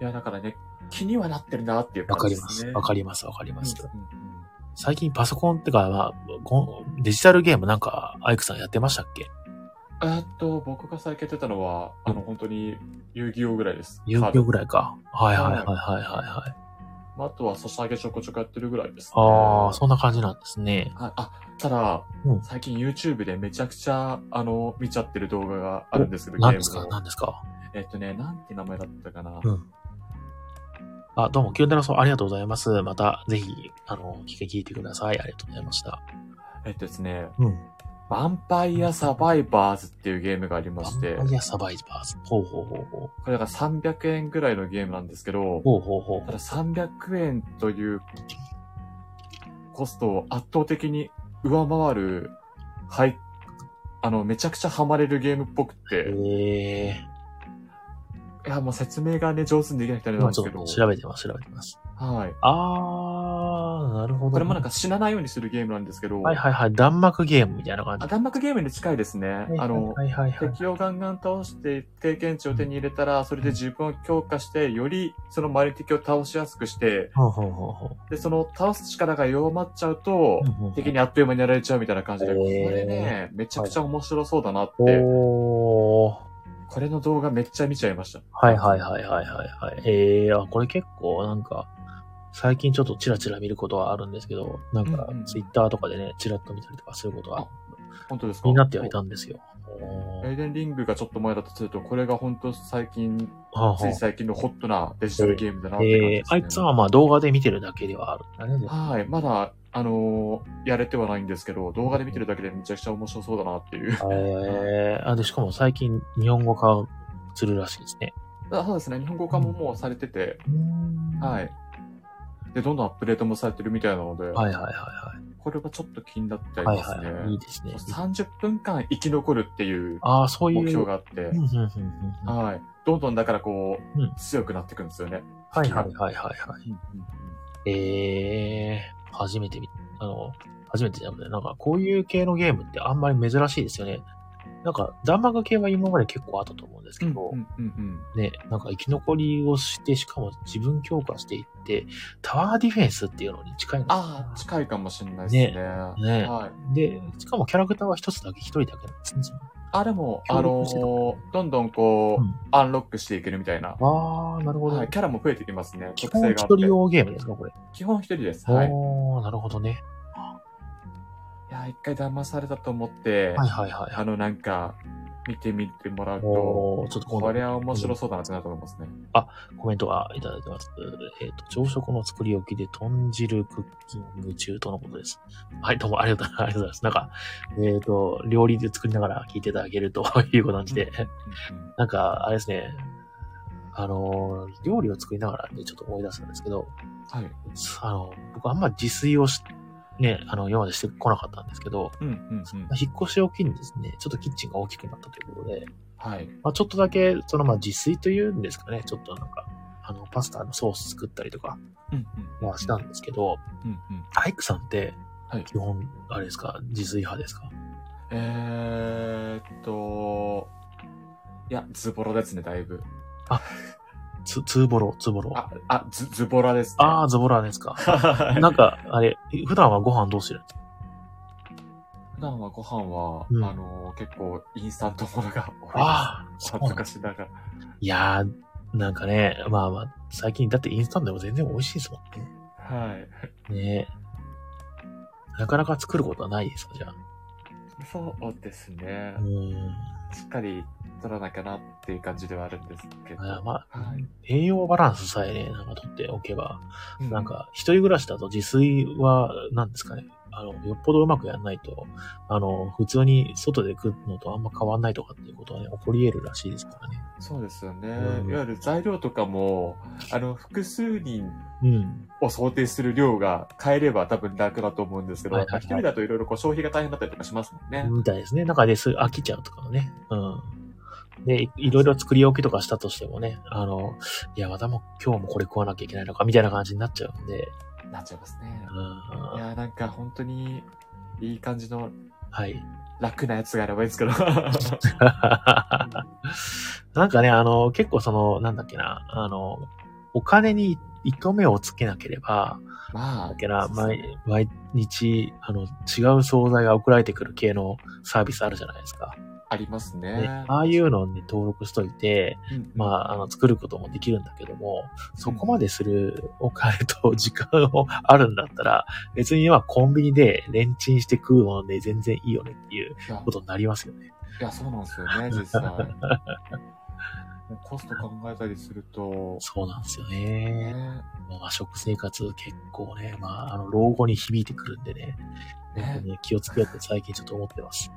[0.00, 0.56] いや、だからね、
[0.90, 2.46] 気にはなってるなっていうわかります。
[2.46, 2.72] 感じですね。
[2.72, 3.26] わかります。
[3.26, 3.76] わかります。
[3.80, 4.44] うんうんうん
[4.76, 9.30] 最近パソコンってか、まあ、こんデジタルゲームなんか、アイクさんやってましたっけ？
[10.02, 12.76] えっと、僕が最近やってたのは、あの、本当に、
[13.14, 14.02] 遊戯王ぐらいです。
[14.04, 14.66] 遊戯王ぐらい。
[14.66, 14.98] か。
[15.12, 16.54] はいはいはいはいはいはい。
[17.20, 19.12] あとは、ソシャゲちょこちょこやってるぐらいです、ね。
[19.14, 20.92] ああ、そんな感じなんですね。
[20.96, 26.80] はいあ、ただ、うん最近 YouTube でめちゃくちゃ、あの、見ちゃってる動画があるんですけど、何ですか？
[26.80, 27.44] の何ですか？
[27.74, 29.40] えっとね、なんて名前だったかな。
[29.40, 29.66] うん。
[31.16, 32.82] あ、どうも、キュンテラさんありがとうございます。
[32.82, 35.20] また、ぜひ、あの、聞いて聞いてください。
[35.20, 36.02] ありがとうございました。
[36.64, 37.48] えっとですね、うん。
[37.50, 42.16] ヴァンパイアサバイバーズっていうゲームがありましてバン、パイアサバイバーズ。
[42.24, 43.22] ほうほうほうほう。
[43.24, 48.00] これが300円ぐらいのゲームなんですけど、ほうほうほうただ300円という
[49.72, 51.12] コストを圧倒的に
[51.44, 52.30] 上回る、
[52.90, 53.16] はい、
[54.02, 57.13] あの、めちゃくちゃハマれるゲームっぽくて、ええ
[58.46, 60.20] いや、もう説明がね、上手にできなくてあれー。
[60.20, 61.78] なんですけど調べてます、調べてます。
[61.96, 62.34] はい。
[62.42, 66.72] あー、なるほど、これもなんか、死なないようにするゲームなんですけど、はいはいはい。
[66.74, 68.08] 弾幕ゲームみたいな感じあ、。
[68.08, 69.46] 弾幕ゲームに近いですね。
[69.58, 70.50] あの、はいはいはい。
[70.50, 77.10] 敵をガンガン倒して経験値を手に入れたら、それで自分を強化して、よりその周りの敵を倒しやすくして、
[78.10, 80.74] で、その倒す力が弱まっちゃうと、う。
[80.74, 86.33] 敵にあっという間にやられちゃうみたいな感じで、へこーれね、めちゃくちゃ面白そうだなって、おー。
[86.74, 88.20] これの動画めっちゃ見ちゃいました。
[88.32, 89.82] はいはいはいはいはいはい。
[89.84, 91.68] ええー、あ、これ結構なんか、
[92.32, 97.46] 最近ちょっとチラチラ見ることはあるんですけど、なんかツイッターとかでね、チラッと見たりとかすることは
[98.08, 98.48] 本当ですか？
[98.48, 99.38] 気になってはいたんですよ。
[100.24, 106.40] エイデンリングがちょっと前だとすると、これが本当最近、はあはつい最近のホットなデジタルゲームだなって感じえー、です、ね。
[106.42, 108.60] あいつはまあ動画で見てるだけではあるんだね。
[108.60, 109.06] でもはい。
[109.06, 113.92] まだ、あのーやれてはないんですけど、動画で見てるだけでめちゃくちゃ面白そうだなっていう。
[114.12, 116.88] えー、あ、で、しかも最近日本語化
[117.34, 118.14] するらしいですね。
[118.50, 118.98] あそうですね。
[119.00, 120.38] 日本語化ももうされてて、
[121.20, 121.50] はい。
[122.54, 125.34] で、どんどんアップデートもされてるみたいなので、はいはいはいはい。
[125.38, 127.12] これはちょっと気になってあはいりますね。
[127.12, 127.30] はい。
[127.32, 127.74] いいですね。
[127.74, 130.62] 30分間生き残るっていうああ、そういう。
[130.62, 131.20] 目標があって
[132.26, 132.62] はい。
[132.86, 135.22] どんどんだからこう、うん強くなっていくんですよね。
[135.50, 136.62] はいはいはいはいはい。
[136.66, 137.06] うんうんうん
[137.66, 140.32] えー、初めて見、あの、
[140.68, 144.00] 初めてじゃなくて、なんかこういう系のゲームってあんまり珍しいですよね。
[144.64, 151.86] なんか、弾幕系は今まで結構あったと思うんですけど、うんうんうんね、なんか生き残りをして、しかも自分強化していって、
[152.22, 155.52] タワーディフェンスっていうのに近いのかああ、近いかもしれないですね。
[155.98, 156.74] ねはい。
[156.74, 159.22] で、しかもキャラクターは一つだけ、一人だけなんですね。
[159.72, 163.70] あ、でも、協あのーどんどんこう、うんアンロックしていけるみたいな。
[163.70, 164.76] あー、なるほど。
[164.76, 165.90] はい、キャラも増えてきますね。
[165.96, 166.66] 基本一人。
[166.68, 167.52] 用ゲームですか、これ。
[167.72, 168.50] 基本一人です。
[168.50, 168.70] はい。
[168.70, 169.82] なるほどね。
[171.54, 173.92] や、一回騙されたと思って、はいはいはいはい。
[173.94, 174.74] あの、なんか、
[175.26, 176.26] 見てみてもらうと、
[176.90, 178.86] ちょっとこれは面白そうだなってなると思いますね。
[179.56, 180.70] コメントがいただいてます。
[181.22, 185.20] えっ、と、朝食の作り置きで豚汁クッキング中とのことです。
[185.62, 186.84] はい、どうもありがとうございます。
[186.84, 187.08] なんか、
[187.58, 190.92] えっ、と、料理で作りながら聞いていただけるという感じで、
[191.78, 192.76] なんか、あれですね、
[193.72, 196.68] あの、料理を作りながらね、ちょっと思い出したんですけど、
[197.10, 197.30] はい。
[197.80, 199.42] あの、僕あんまり自炊をし、
[199.98, 202.44] ね、あの、今までしてこなかったんですけど、うんうんうん。
[202.78, 206.28] 引っ越しを機にですね、ちょっとキッチンが大きくなったということで、はい。
[206.42, 209.46] まあ、ちょっとだけ、そのまあ自炊というんですかね、ちょっとなんか、
[209.82, 211.58] あの、パスタのソース作ったりとか、
[211.92, 212.48] うんうん。
[212.48, 213.78] まあしたんですけど、うんうん。
[214.14, 214.94] アイクさんって、
[215.28, 217.50] はい基本、あれですか、自炊派ですか？
[218.10, 220.48] えーっと、
[221.50, 222.82] いや、ズボラですね、だいぶ。
[224.24, 225.32] つ、ツーボロ、ツーボロ。
[225.36, 226.76] あ、あ、ズ、ズボラです、ね。
[226.78, 227.74] あー、ズボラですか。
[227.74, 230.40] はいなんか、あれ、普段はご飯どうしてる？
[230.40, 230.60] んですか
[232.16, 235.72] 普段はご飯は、うんあのー結構インスタントものが多いです。
[235.76, 237.28] あーそう恥ずかしながら。
[237.80, 238.32] いやー、
[238.76, 242.28] なんかね、まあまあ、最近だってインスタントでも全然美味しいですもんね。
[242.58, 242.96] は
[243.50, 243.52] い。
[243.52, 243.88] ね
[245.38, 246.94] なかなか作ることはないですか、じゃあ？
[247.92, 249.20] そうですねう。
[249.22, 249.74] ーん。
[250.12, 250.64] しっかり
[251.02, 253.22] 取らなきゃなっていう感じではあるんですけど。
[253.22, 254.06] あまあ、はい。
[254.24, 256.60] 栄養バランスさえね、なんか取っておけば、
[257.00, 260.06] うなん、か、一人暮らしだと自炊は、何ですかね。
[260.36, 261.86] あの、よっぽどうまくやんないと、
[262.28, 267.00] あの、普通に外で食うのとあんま変わんないとかっていうことはね、起こり得るらしいですからね。
[267.20, 267.88] そうですよね。
[267.88, 269.76] うんいわゆる材料とかも、
[270.10, 271.30] あの、複数人
[271.62, 272.08] うん。
[272.20, 277.86] を想定する量が変えれば多分楽だと思うんですけど、一人だといろいろこう消費が大変だったりとかしますもんね。
[277.88, 278.44] みたいですね。
[278.44, 279.92] なんかですぐ飽きちゃうとかね。
[280.10, 280.42] うん。
[281.26, 283.94] で、いいろいろ作り置きとかしたとしてもね、あの、
[284.36, 287.48] いや、またもう今日もこれ食わなきゃいけないのか、みたいな感じになっちゃうんで、
[287.90, 288.66] なっちゃいますね。
[288.70, 289.38] うん。
[289.38, 290.62] いやーなんか本当に
[291.20, 291.90] いい感じの
[292.30, 292.60] はい。
[293.00, 294.12] 楽なやつがあればいいですけど。
[296.94, 299.58] なんかね、あの、結構その、なんだっけな、あの、
[300.14, 302.58] お金に糸目をつけなければ、
[302.92, 305.66] まあ、だっけな、そうですね毎、毎日、あの、違
[306.16, 309.14] う惣菜が送られてくる系のサービスあるじゃないですか。
[309.48, 310.44] ありますねね。
[310.48, 324.12] ああいうのをね、登録しといて、うんまあ、あの、作ることもできるんだけども、そこまでするお金と時間をあるんだったら、別にまあコンビニでレンチンして食うもので全然いいよねっていうことになりますよね。
[324.40, 325.62] いや、そうなんですよね、 実際。
[325.62, 330.72] もうコスト考えたりすると、そうなんですよね。
[331.28, 335.16] ね、まあ、食生活結構ね、まあ、あの、老後に響いてくるんでね、
[335.74, 336.10] 本当ね。
[336.12, 337.92] に気をつけようって最近ちょっと思ってます。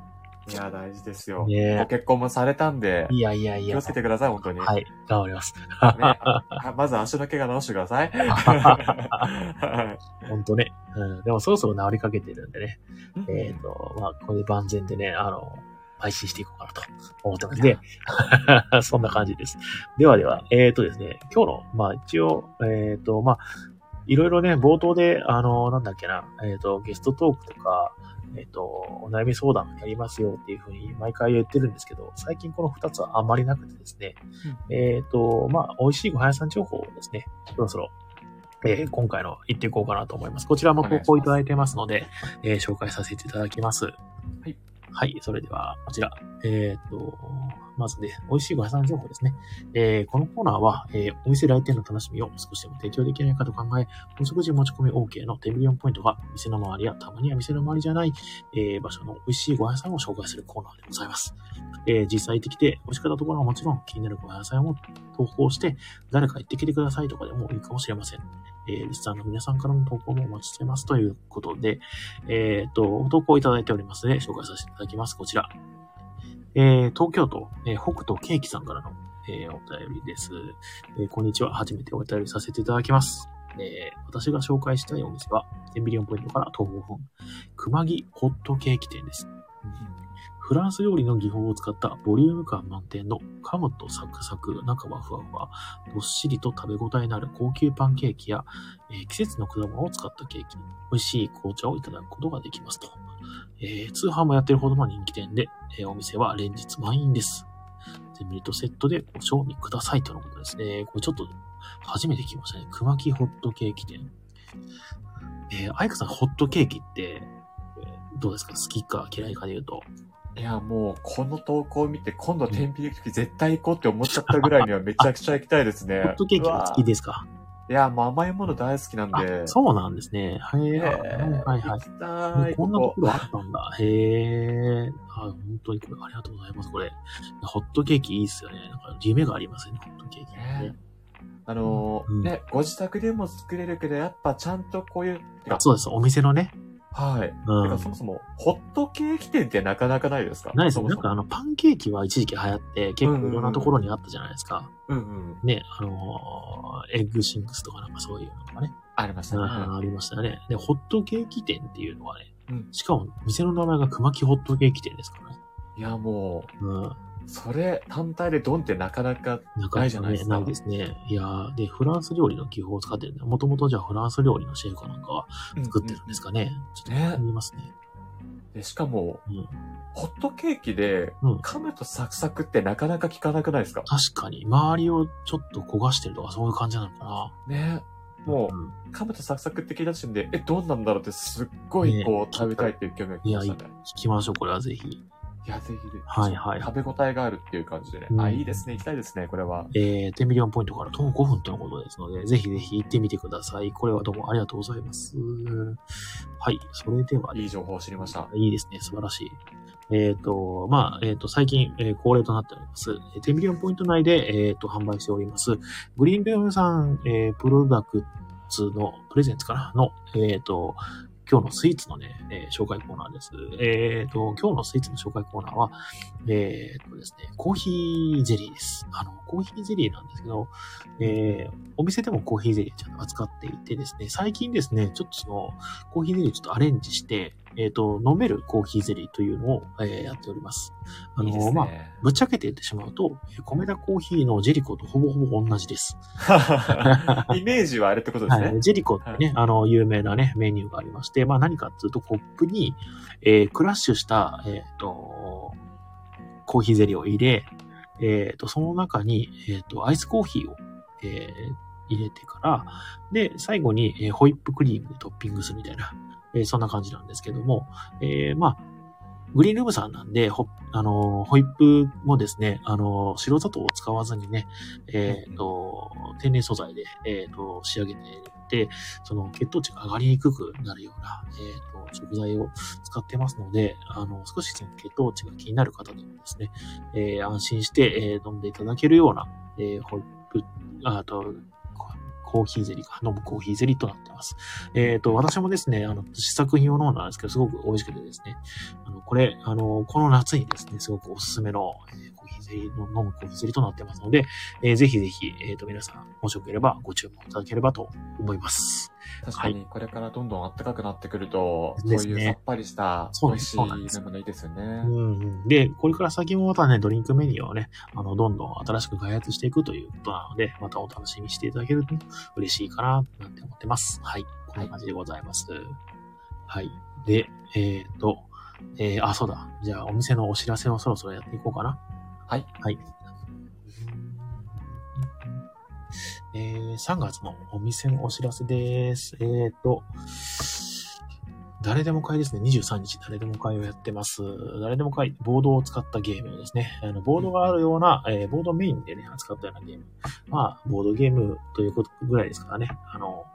[0.50, 1.46] いや、大事ですよ。
[1.46, 3.76] ねご結婚もされたんで、いやいやいや。
[3.76, 4.60] 気をつけてください、本当に。
[4.60, 5.54] はい、頑張ります。
[5.58, 8.10] ねあ まず足の怪我治してください。
[8.10, 10.74] は い本当ね。
[10.96, 11.24] うん。
[11.24, 12.80] でもそろそろ治りかけてるんでね。
[13.28, 15.58] えっ、と、まあ、これで万全でね、あの、
[16.00, 16.82] 配信していこうかなと
[17.24, 17.78] 思ってますで、
[18.82, 19.58] そんな感じです。
[19.98, 23.38] ではでは、えっ、とですね、今日の、まあ一応、えっ、と、まあ、
[24.06, 27.94] いろいろね、冒頭で、あの、なんだっけな、えっ、と、ゲストトークとか、
[28.36, 34.16] えっ、と、お悩み相談やりますよっていうふうに毎回言ってるんですけど、最近この二つはあまりなくてですね、
[34.70, 37.90] えっ、と、まあ、美味しいごは屋さん情報をですね、そろそろ、
[38.66, 40.48] えー今回の言っていこうかなと思います。
[40.48, 42.08] こちらも投稿いただいてますので、
[42.44, 43.86] えー紹介させていただきます。
[43.86, 43.92] は
[44.48, 44.58] い
[44.92, 46.12] はい、それでは、こちら。
[46.44, 47.18] えっ、と、
[47.78, 49.34] まずね、美味しいご屋さん情報ですね。
[49.74, 53.88] えー、このコーナーは、えー、お店来店の楽しみを少しでも提供できないかと考え、
[54.20, 58.14] お食事持ち込み OK のテンビリオンポイントが、店の周りやたまには店の周りじゃない、
[58.56, 61.36] えー、場所の美味しいご屋さんを紹介するコーナーでございます。
[61.86, 64.76] えー、実際行ってきて美味しかったところはもちろん気になるご屋さんを
[65.16, 65.78] 投稿して、
[66.12, 68.20] 誰か行ってきてくださいとかでもいいかもしれません。
[68.68, 71.80] えー、リスナーの皆さんからの投稿もお待ちしてますということで、
[72.28, 75.16] えっ、と、投稿いただいておりますので、紹介させていただきます。
[75.16, 75.50] こちら。
[76.60, 78.92] えー、東京都、えー、北斗ケーキさんからの、
[79.30, 80.32] えー、お便りです。
[80.98, 81.54] えー、こんにちは。
[81.54, 83.30] 初めてお便りさせていただきます。
[83.60, 86.98] えー、私が紹介したいお店は、1000ビリオンポイントから徒歩5分、
[87.56, 89.28] 熊木ホットケーキ店です。
[90.40, 95.52] フランス料理の技法を使ったボリューム感満点の噛むとサクサク、中はふわふわ、
[95.94, 98.44] どっしりと食べ応えのある高級パンケーキや、
[98.90, 102.90] えー、季節の果物を使ったケーキ、美味しい紅茶をいただくことができますと。
[103.60, 105.48] えー、通販もやってるほどの人気店で、
[105.80, 107.46] えー、お店は連日満員です。
[108.18, 110.86] ゼミリとセットでご賞味くださいとのことですね。
[110.86, 111.28] これちょっと
[111.86, 112.68] 初めて聞きましたね。
[112.72, 114.12] 熊木ホットケーキ店。
[115.52, 117.22] えー、アイクさんホットケーキって、
[118.20, 118.54] どうですか？
[118.54, 119.82] 好きか嫌いかで言うと。
[120.36, 126.02] いや、もう、この投稿を見て、今度天秤行く時絶対行こうって思っちゃったぐらいにはめちゃくちゃ行きたいですね。
[126.04, 127.26] ホットケーキは好きですか？
[127.70, 129.46] いや、もう甘いもの大好きなんで。
[129.46, 130.40] そうなんですね。
[130.54, 130.80] へえ。
[130.80, 131.80] はいはい。
[132.00, 132.56] たい。
[132.56, 133.72] こんなところあったんだ。
[133.80, 134.92] へえ。
[135.10, 136.72] あ、本当にこれ、ありがとうございます。
[136.72, 136.94] これ。
[137.42, 138.60] ホットケーキいいっすよね。
[138.70, 140.76] なんか夢がありますね、ホットケーキ、ね。
[141.46, 145.22] あのーうん、ね、ご自宅でも作れるけど、やっぱちゃんとこういう。
[145.60, 145.90] そうです。
[145.90, 146.52] お店のね、
[146.98, 147.34] はい。
[147.46, 147.80] うん。
[147.80, 150.52] そもそも、ホットケーキ店ってなかなかないですか？
[150.56, 150.90] ないですね。
[150.90, 154.70] なんかあの、パンケーキは一時期流行って、結構いろんなところにあったじゃないですか。
[154.88, 155.38] うんうん。
[155.44, 158.74] ね、あのー、エッグスンシングスとかなんかそういうのとかね。
[158.96, 159.44] ありましたね。
[159.44, 160.42] ありましたね。
[160.50, 165.40] で、ホットケーキ店っていうのはね、うん、しかも店の名前が熊木ホットケーキ店ですからね。
[165.78, 166.92] いや、もう、うん。
[167.28, 169.42] それ単体でドンってなかなか
[169.76, 170.36] ないじゃないですか。
[170.36, 170.98] ないですね。
[171.10, 175.28] いやで、フランス料理の技法を使ってるんで、もともとじゃあフランス料理のシェフかなんかは
[175.64, 176.44] 作ってるんですかね。
[176.44, 177.74] うんうん、ちょっと見ますね。
[178.54, 179.48] で、しかも、うん、
[179.94, 184.46] ホットケーキで噛むとサクサクってなかなか効かなくないですか、確かに。
[184.46, 187.56] 周りをちょっと焦がしてるとかそういう感じなのかな。
[187.56, 187.84] ね。
[188.26, 193.60] もう、噛むとサクサクって聞いた時点で、え、どうなんだろうってすっごいこう、食べたいっていう興味が来ましたね。
[193.60, 195.02] いや、聞きましょう、これはぜひ。
[195.46, 196.00] いや、ぜひで。
[196.06, 196.62] はいはい。
[196.62, 198.08] 食べ応えがあるっていう感じでね。
[198.10, 198.74] うん、あ、いいですね。
[198.74, 199.68] 行きたいですね、これは。
[199.76, 203.72] えー、10ビリオンポイントから徒歩5分とのことですので、ぜひぜひ行ってみてください。
[203.72, 205.16] これはどうもありがとうございます。
[206.40, 206.60] はい。
[206.72, 208.28] それでは、いい情報を知りました。
[208.34, 208.80] いいですね。
[208.80, 209.32] 素晴らしい。
[209.90, 212.92] えっ、ー、と、まあ、えっ、ー、と、最近、えー、恒例となっております。
[213.22, 215.58] 10ビリオンポイント内で、えっ、と、販売しております。
[215.98, 218.04] グリーンベムさん、えプロダク
[218.50, 219.74] ツの、プレゼンツかな？
[219.76, 220.76] の、えっ、と、
[221.30, 223.32] 今日のスイーツのね、えー、紹介コーナーです。
[223.60, 225.72] えっ、ー、と、今日のスイーツの紹介コーナーは、
[226.28, 228.88] えっ、ー、とですね、コーヒーゼリーです。
[228.94, 230.48] あの、コーヒーゼリーなんですけど、
[231.02, 235.50] えー、お店でもコーヒーゼリーちゃんと扱っていてですね、最近ですね、ちょっとその、
[235.92, 240.74] コーヒーゼリーちょっとアレンジして、えっ、ー、と、飲めるコーヒーゼリーというのを、えー、やっております。
[241.16, 241.68] あの、いいね、まあ、
[242.04, 245.98] ぶっちゃけて言ってしまうと、米田コーヒーのジェリコとほぼほぼ同じです。
[247.36, 248.46] イメージはあれってことですね。
[248.46, 252.76] はい、ジェリコってね、はい、あの、有名なね、メニューがありまして、まあ何かっていうと、コップに、
[253.24, 255.54] えー、クラッシュした、えっ、ー、と、
[256.46, 257.44] コーヒーゼリーを入れ、
[258.00, 260.56] えっ、ー、と、その中に、えっ、と、アイスコーヒーを、
[261.04, 261.28] え
[261.90, 262.66] 入れてから、
[263.12, 265.94] で、最後に、えホイップクリームでトッピングするみたいな、
[266.38, 267.68] えー、そんな感じなんですけども、
[268.02, 268.58] えー、まあ、
[269.36, 274.48] グリーンルームさんなんで、ほ、あの、ホイップもですね、あの、白砂糖を使わずにね、
[274.88, 278.04] えっ、ー、と、天然素材で、えっ、と、仕上げてい
[278.50, 278.70] て、
[279.04, 282.50] その血糖値が上がりにくくなるような、えっ、と、食材を
[282.84, 286.52] 使ってますので、あの、少しその血糖値が気になる方でもですね、
[286.96, 289.26] え安心して、え飲んでいただけるような、
[289.58, 290.44] えホイップ、
[290.86, 291.34] あと、
[292.28, 294.36] コーヒーゼリーか、飲むコーヒーゼリーとなってます。
[294.74, 298.36] えっ、ー、と、私もですね、あの、試作品を飲んだんですけど、すごく美味しくてですね、
[298.86, 304.26] あの、これ、あの、この夏にですね、すごくおすすめの、えー、コーヒーゼリーの、飲むコーヒーゼリーとなってますので、
[304.62, 308.92] えー、ぜひぜひ、えっ、ー、と、皆さん、もしよければご注文いただければと思います。
[309.26, 313.68] 確かに、これからどんどん暖かくなってくると、はい、そういうさっぱりした、美味しい飲
[314.04, 314.64] むのいいですよね。
[314.86, 315.48] うん。
[315.48, 321.96] で、これから先もまたね、ドリンクメニューをね、あの、どんどん新しく開発していくということなので、またお楽しみしていただけると
[322.36, 324.00] 嬉しいかな、なんて思ってます。
[324.04, 324.26] はい。
[324.48, 325.52] こんな感じでございます。
[325.52, 325.64] はい。
[326.48, 326.72] はい、
[327.06, 328.20] で、えっ、ー、と、
[328.78, 329.48] えー、あ、そうだ。
[329.64, 331.80] じゃあ、お店のお知らせをそろそろやっていこうかな。
[332.28, 332.46] はい。
[332.60, 332.78] はい。
[336.34, 339.16] えー、3月のお店のお知らせです。
[339.20, 339.84] えっ、ー、と、
[341.68, 342.40] 誰でも会ですね。
[342.40, 344.22] 23日、誰でも会をやってます。
[344.62, 346.80] 誰でも会、ボードを使ったゲームですね。
[346.82, 349.84] あの、ボードがあるような、えーボードメインでね、扱ったようなゲーム。
[350.30, 352.70] まあ、ボードゲームということぐらいですからね。
[352.94, 353.26] あの、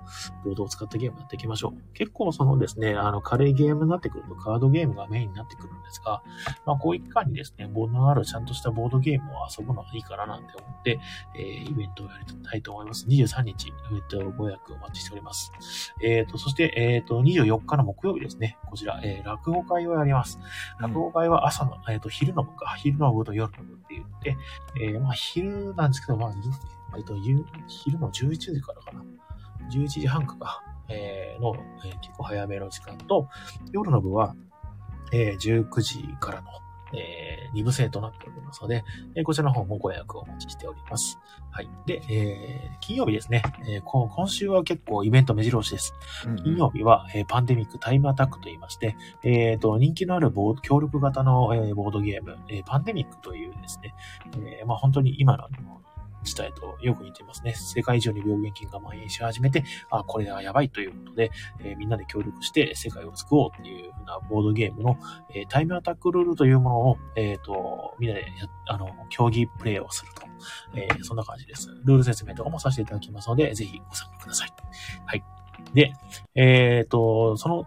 [0.46, 1.92] ボードを使ったゲームやっていきましょう。
[1.92, 6.22] 結構そのですね、あの、軽いゲームになってくるとカードゲームがメインになってくるんですが、
[6.64, 11.00] まあ、こういかにですね、ボードのあるちゃんとしたボードゲームを遊ぶのがいいかななんて思って、
[11.36, 13.06] えーイベントをやりたいと思います。
[13.06, 15.52] 23日、イベントご予約お待ちしております。
[16.02, 18.58] えっ、と、そして、えっ、と、24日の木曜日ですね。
[18.66, 20.38] こちら、えー落語会をやります。
[20.78, 24.36] 落語会は朝の、えっ、と、昼の部か、昼の部と夜の部って言って、
[24.80, 26.32] えーまあ、昼なんですけど、まあ、
[26.96, 29.04] えっと、昼の11時からかな。
[29.70, 31.54] 11時半かか、えの、
[31.84, 33.28] え結構早めの時間と、
[33.72, 34.34] 夜の部は、
[35.12, 36.50] え19時からの、
[36.94, 41.18] えー、2部制となっておりますので、えーこちらの方もご予約をお待ちしております。
[41.50, 41.68] はい。
[41.86, 45.94] で、えー金曜日ですね、えーこ今週は結構イベント目白押しです。
[46.42, 53.94] 金曜日は、えーパンデミックタイムアタックと言いまして、えっ、と、人気のあるボード、協力型の、えーボードゲーム、えーパンデミックというですね、
[54.36, 55.48] えーまあ本当に今の
[56.22, 57.54] 事態とよく似ていますね。
[57.54, 61.30] 世界中に病原菌が蔓延し始めて、あ、これはやばいということで、
[61.60, 64.98] えーみんなで協力して世界を救おうっていうふうなボードゲームの、
[65.34, 68.26] えータイムアタックルールというものを、えっ、と、みんなで、
[68.66, 70.22] あの、競技プレイをすると。
[70.74, 71.68] えそんな感じです。
[71.84, 74.52] ルール説明とかもさせていただきますので、ぜひご参加ください。
[75.06, 75.24] はい。
[75.74, 75.92] で、
[76.34, 77.66] えっ、と、その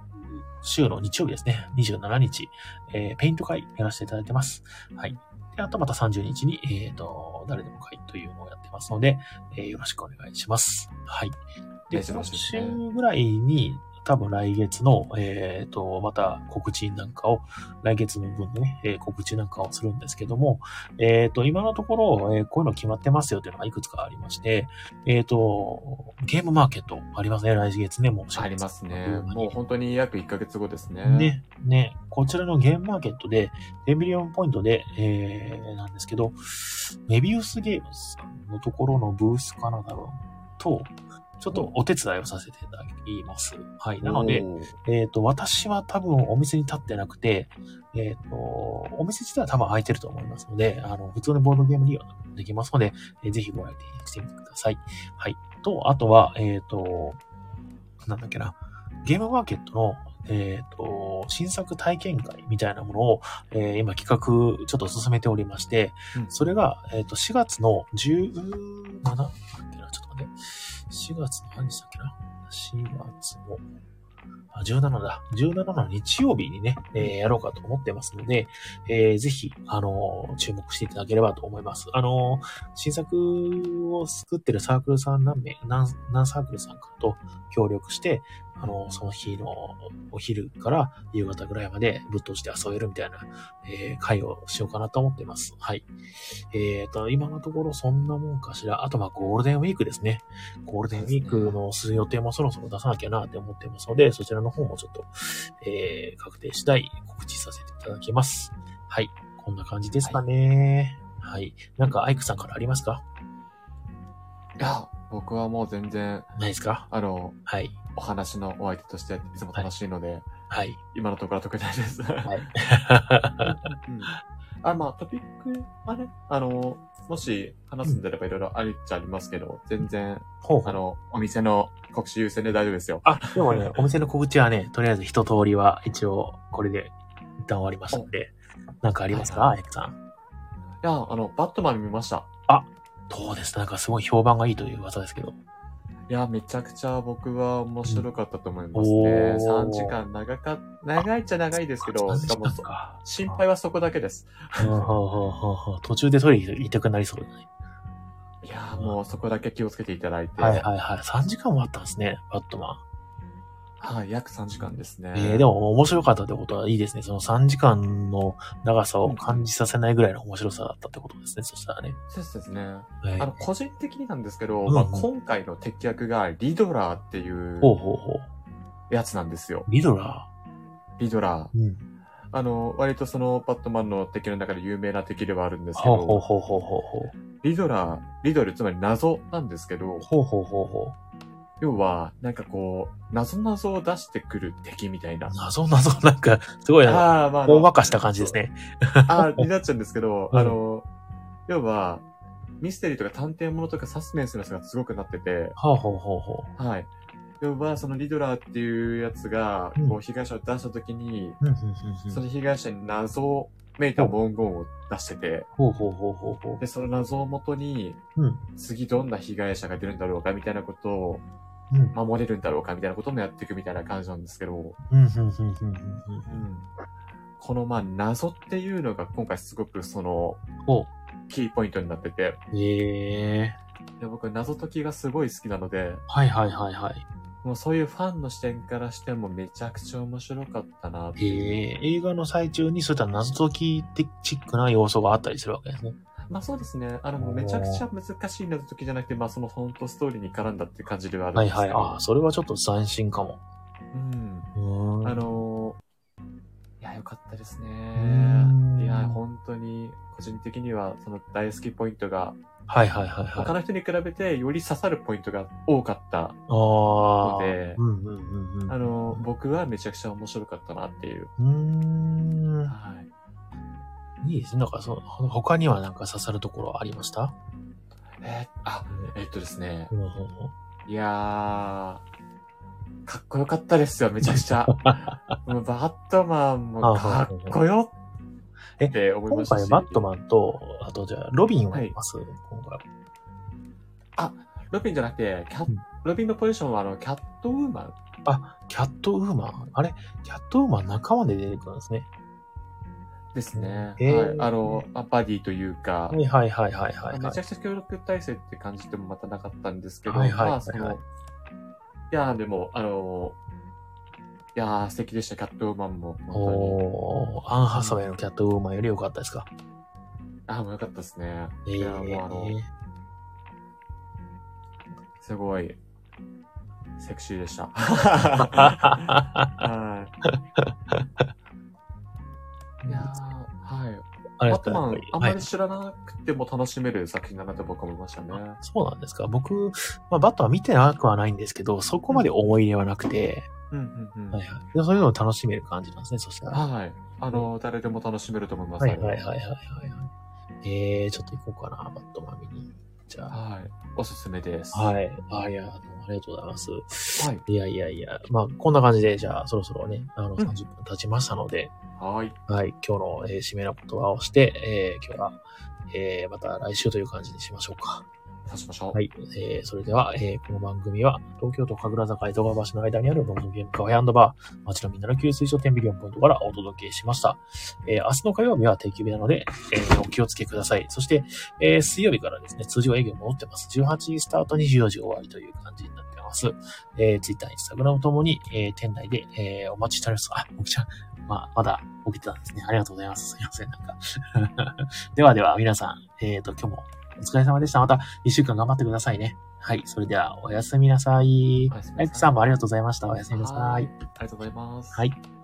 [0.61, 2.49] 週の日曜日ですね、27日、
[2.93, 4.63] えーペイント会やらせていただいてます。
[4.95, 5.17] はい。
[5.55, 9.17] で、あとまた30日に、えっ、と、誰でも会というのをやってますので、
[9.57, 10.89] えーよろしくお願いします。
[11.05, 11.31] はい。
[11.89, 12.61] で、今週
[12.93, 17.41] ぐらいに、多分来月の、えっ、と、また告知なんかを、
[17.83, 20.59] 来月の分のね、えー告知なんかをするんですけども、
[20.99, 24.67] えっ、と、今のところ、えーこういうの決まってますよというのがいくつかありまして、
[25.05, 28.25] えっ、と、ゲームマーケットありますね、来月ね、もう。
[28.37, 29.05] ありますね。
[29.07, 31.05] うんもう本当に約1ヶ月後ですね。
[31.05, 33.51] ね、ね、こちらのゲームマーケットで、
[33.87, 36.31] 10ミリオンポイントで、えー、なんですけど、
[37.07, 40.83] メビウスゲームズさんのところのブースかなだろうと、
[41.39, 43.55] ちょっとお手伝いをさせていただきます。
[43.79, 44.01] はい。
[44.01, 44.43] なので、
[44.87, 47.49] えっ、と、私は多分お店に立ってなくて、
[47.95, 48.35] えっ、と、
[48.97, 52.01] お店自体は多分空いてると思いますので、あの、普通のボードゲーム利用
[52.35, 52.93] できますので、
[53.23, 54.77] えーぜひご来店してみてください。
[55.17, 55.35] はい。
[55.63, 57.13] と、あとは、えっ、と、
[58.07, 58.55] なんだっけな、
[59.05, 59.95] ゲームマーケットの、
[60.29, 68.33] えっ、と、新作体験会みたいなものを、えー今企画ちょっと進めておりまして、うんそれが、えっ、と、4月の17
[69.15, 69.31] だっ
[69.71, 70.31] けな、ちょっと待って、
[70.91, 72.15] 4月の何日だっけな
[72.51, 72.83] ?4
[73.21, 73.57] 月の、
[74.53, 75.21] あ、17だ。
[75.33, 78.47] 17の日曜日にね、えーやろうかと思ってますので、
[78.89, 81.87] えーぜひ、あのー注目していただければと思います。
[81.93, 87.15] あのー新作を作ってるサークルさん何名、何、何サークルさんかと
[87.53, 88.21] 協力して、
[88.61, 89.75] あのその日の
[90.11, 93.17] お昼から夕方ぐらいまでぶっ通して遊べるみたいな、
[93.67, 95.55] えー会をしようかなと思ってます。
[95.59, 95.83] はい。
[96.53, 98.83] えっ、と、今のところそんなもんかしら。
[98.83, 100.21] あと、ま、ゴールデンウィークですね。
[100.65, 105.05] ゴールデンウィークの予定もそろそろ出さなきゃなって思ってますので、そちらの方もちょっと、
[105.65, 108.51] えー、確定次第告知させていただきます。
[108.89, 109.09] はい。
[109.37, 110.99] こんな感じですかね。
[111.19, 111.55] はい。
[111.77, 113.03] なんか、アイクさんからありますか？
[114.59, 116.87] いや、僕はもう全然、ないですか？
[116.91, 117.71] あの、はい。
[117.95, 120.77] お話のお相手としていつも楽しいので、はい。
[120.95, 122.03] 今のところは特にないです。
[122.03, 122.39] はい。
[123.89, 124.01] うん
[124.63, 126.75] あ、まあ、トピックはね、あの、
[127.07, 130.69] もし話すんであればいろいろありっちゃありますけど、全然、ほうほう。
[130.69, 132.99] あの、お店の告知優先で大丈夫ですよ。
[133.03, 136.91] あ、でもね、 お店の告知はね、とりあえず一通りは一応、これで
[137.41, 138.33] 一旦終わりましたので、
[138.81, 139.83] なんかありますか、はいアイクさん。
[139.83, 139.87] い
[140.81, 142.25] や、あの、バットマン見ました。
[143.09, 145.33] どうですなんかすごい評判がいいという噂ですけど。
[146.07, 149.37] いや、めちゃくちゃ僕は面白かったと思いますうんね。
[149.39, 152.45] おー3時間長か、長いっちゃ長いですけど、3時しかも。
[153.03, 154.27] 心配はそこだけです。
[155.81, 157.47] 途中でトイレ行きたくなりそうだね。
[158.43, 160.97] いや、もうそこだけ気をつけていただいて、はいはいはい。
[160.99, 162.77] 3時間もあったんですね、バットマン。
[163.85, 165.13] はい、約3時間ですね。
[165.15, 167.03] えー、でも面白かったってことはいいですね。
[167.03, 171.43] その3時間の長さを感じさせないぐらいの面白さだったってことですね。
[171.43, 171.93] そしたらね。
[172.09, 172.65] そうですね。
[172.65, 172.81] は
[173.15, 178.19] いあの、個人的になんですけど、うんうんまあ、今回の敵役がリドラーっていうほうほうほ
[178.91, 178.95] う。
[178.95, 179.65] やつなんですよ。
[179.67, 180.27] リドラ
[180.99, 181.57] リドラー。
[181.57, 181.63] ー。
[181.63, 181.95] うん。
[182.31, 187.11] あの、割とそのバットマンの敵の中で有名な敵ではあるんですけほうほうど、ほうほうほうほう。
[187.43, 190.93] リドラー、リドル、つまり謎なんですけど、ほうほうほうほ
[191.61, 195.31] 要は、なんかこう、謎謎を出してくる敵みたいなう。。
[195.33, 198.51] 謎謎、なんか、すごいな、ああ、まああの、大まかした感じですね。
[199.07, 200.83] ああ、になっちゃうんですけど、うんあの、
[201.47, 201.99] 要は、
[202.61, 206.87] ミステリーとか探偵物とかサスペンスの人がすごくなってて、ほうほうほうほはい。
[207.41, 211.55] でもまあ、そのリドラーっていうやつが、うんこう、被害者を出したときに、うん。
[212.09, 218.23] その被害者に謎めいた文言を出してて、ほうほうほうほうほで、その謎をもとに、う。
[218.23, 218.39] うん。
[218.55, 221.44] 次どんな被害者が出るんだろうかみたいなことをうん。
[221.71, 224.75] 守れるんだろうかみたいなこともやっていくみたいな感じなんですけど。
[227.39, 230.35] このまあ謎っていうのが今回すごくその
[230.65, 230.87] ほ
[231.29, 232.57] キーポイントになってて、う。
[232.57, 233.55] ええ
[233.99, 237.07] で僕謎解きがすごい好きなので、はいはいはいはい。
[237.43, 241.13] もうそういうファンの視点からしてもめちゃくちゃ面白かったなっ。
[241.19, 245.93] ええ映画の最中にそういった謎解き的チックな要素があったりするわけですね。
[246.29, 246.99] まあそうですね。
[247.03, 251.75] あの、めちゃくちゃ難しい謎解きじゃなくて、まあその本当ストーリーに絡んだって感じではあるんはいですけど。
[251.75, 251.85] はい。
[251.93, 253.39] ああ、それはちょっと斬新かも。
[253.93, 254.43] うん。
[254.55, 255.07] うーん。
[255.07, 255.85] あのー
[256.81, 258.79] いや、よかったですねん。
[258.79, 262.33] いや、本当に、個人的には、その大好きポイントが、
[262.67, 263.33] はいはいはいはい。
[263.45, 266.31] 他の人に比べてより刺さるポイントが多かったああ。
[266.49, 268.71] のでうんうんうんうん。
[268.71, 271.27] あの、僕はめちゃくちゃ面白かったなっていう。
[271.39, 272.65] うーん。
[272.65, 273.14] はい。
[274.27, 274.59] いいですね。
[274.61, 277.33] なんかその、ほ他にはなんか刺さるところありました？
[278.21, 278.83] えーあ、
[279.15, 279.87] えっとですね。
[280.87, 281.05] いやー、
[283.05, 284.65] かっこよかったですよ、めちゃくちゃ。
[285.45, 287.91] もうバットマンもかっこよ
[288.83, 289.61] って思いま今したし。
[289.61, 292.17] 回バットマンと、あとじゃあ、ロビンはいます、
[292.49, 292.79] 今回。
[294.71, 297.93] ロビンじゃなくて、キャッうんロビンのポジションはあの、キャットウーマン
[298.25, 299.93] あ、キャットウーマンあれ？
[300.23, 302.03] キャットウーマン仲間で出てくるんですね。
[303.35, 303.93] ですね。
[303.99, 304.35] へーはい。
[304.39, 307.43] あの、まあバディというか、はいはいはいはいはい、はいめちゃ。
[307.43, 310.97] くちゃ協力体制って感じでもまたなかったんですけど、はいはいまあその、はい
[312.11, 313.33] いやーでも、あの
[314.55, 316.15] いやー素敵でした、キャットウーマンも。
[316.29, 319.45] おー、アンハサウェイのキャットウーマンより良かったですか？
[320.47, 321.47] あーもうよかったですね。
[321.67, 322.61] えいやーもうあの、ー、
[325.19, 325.75] すごい、
[326.99, 327.67] セクシーでした。
[327.75, 330.09] はい。
[332.87, 333.99] いやーはい。
[334.37, 338.27] あれバットマン、あんまはいり知らなくても楽しめる作品だなと僕は思いましたね。
[338.61, 339.71] そうなんですか僕、
[340.11, 343.79] まあ、バットは見てなくはないんですけど、そこまで思い入れはなくて、うん
[344.15, 344.31] うんうん。
[344.31, 344.77] はいはい。
[344.77, 346.57] でそういうのを楽しめる感じなんですね、そしたら。
[346.57, 346.93] はい。
[347.21, 348.81] あの、誰でも楽しめると思います。
[348.83, 349.55] はいはいはいはいはいは
[350.63, 350.69] い。
[350.69, 352.73] えー、ちょっと行こうかな、バットマン見に。
[353.07, 353.29] じゃあ。
[353.29, 353.63] はい。
[353.97, 354.77] おすすめです。
[354.77, 355.11] はい。
[355.31, 356.71] あ、いや、どうもありがとうございます。
[357.27, 357.41] はい。
[357.47, 362.33] いやいやいや、まあ、こんな感じで、じゃあ、そろそろね、あの、ん30分経ちましたので、はい。
[362.47, 365.41] はい、今日の、えー締めの言葉をして、えー今日は、
[365.93, 368.03] えーまた来週という感じにしましょうか。
[368.47, 368.93] そうしましょう。
[368.93, 369.09] はい。
[369.37, 377.37] えーそれでは、えーこの番組は、東京都神楽坂江戸川橋の間にあるボードゲームカフェバー、街のみんなの給水所10ビリオンポイントからお届けしました。
[377.87, 380.85] えー明日の火曜日は定休日なので、えーお気をつけください。
[380.89, 381.23] そして、
[381.59, 383.67] えー水曜日からですね、通常営業戻ってます。
[383.79, 386.53] 18時スタート、24時終わりという感じになってます。
[386.97, 390.29] えー、Twitter、Instagram ともに、えー店内で、えーお待ちしております。
[390.33, 390.87] あ、僕ちゃん、
[391.27, 392.63] まあ、まだ起きてたんですね。
[392.67, 393.35] ありがとうございます。
[393.35, 393.81] すいません、なん
[394.55, 394.75] か。
[395.15, 396.83] ではでは、皆さん、えっ、と、今日も
[397.17, 397.79] お疲れ様でした。
[397.79, 399.37] また一週間頑張ってくださいね。
[399.59, 399.81] はい。
[399.85, 401.69] それでは、おやすみなさい。
[401.71, 403.07] おやすみなさいライクさんもありがとうございました。
[403.07, 403.57] おやすみなさい。
[403.57, 403.87] あり
[404.19, 404.93] がとうございます。
[404.93, 405.34] はい。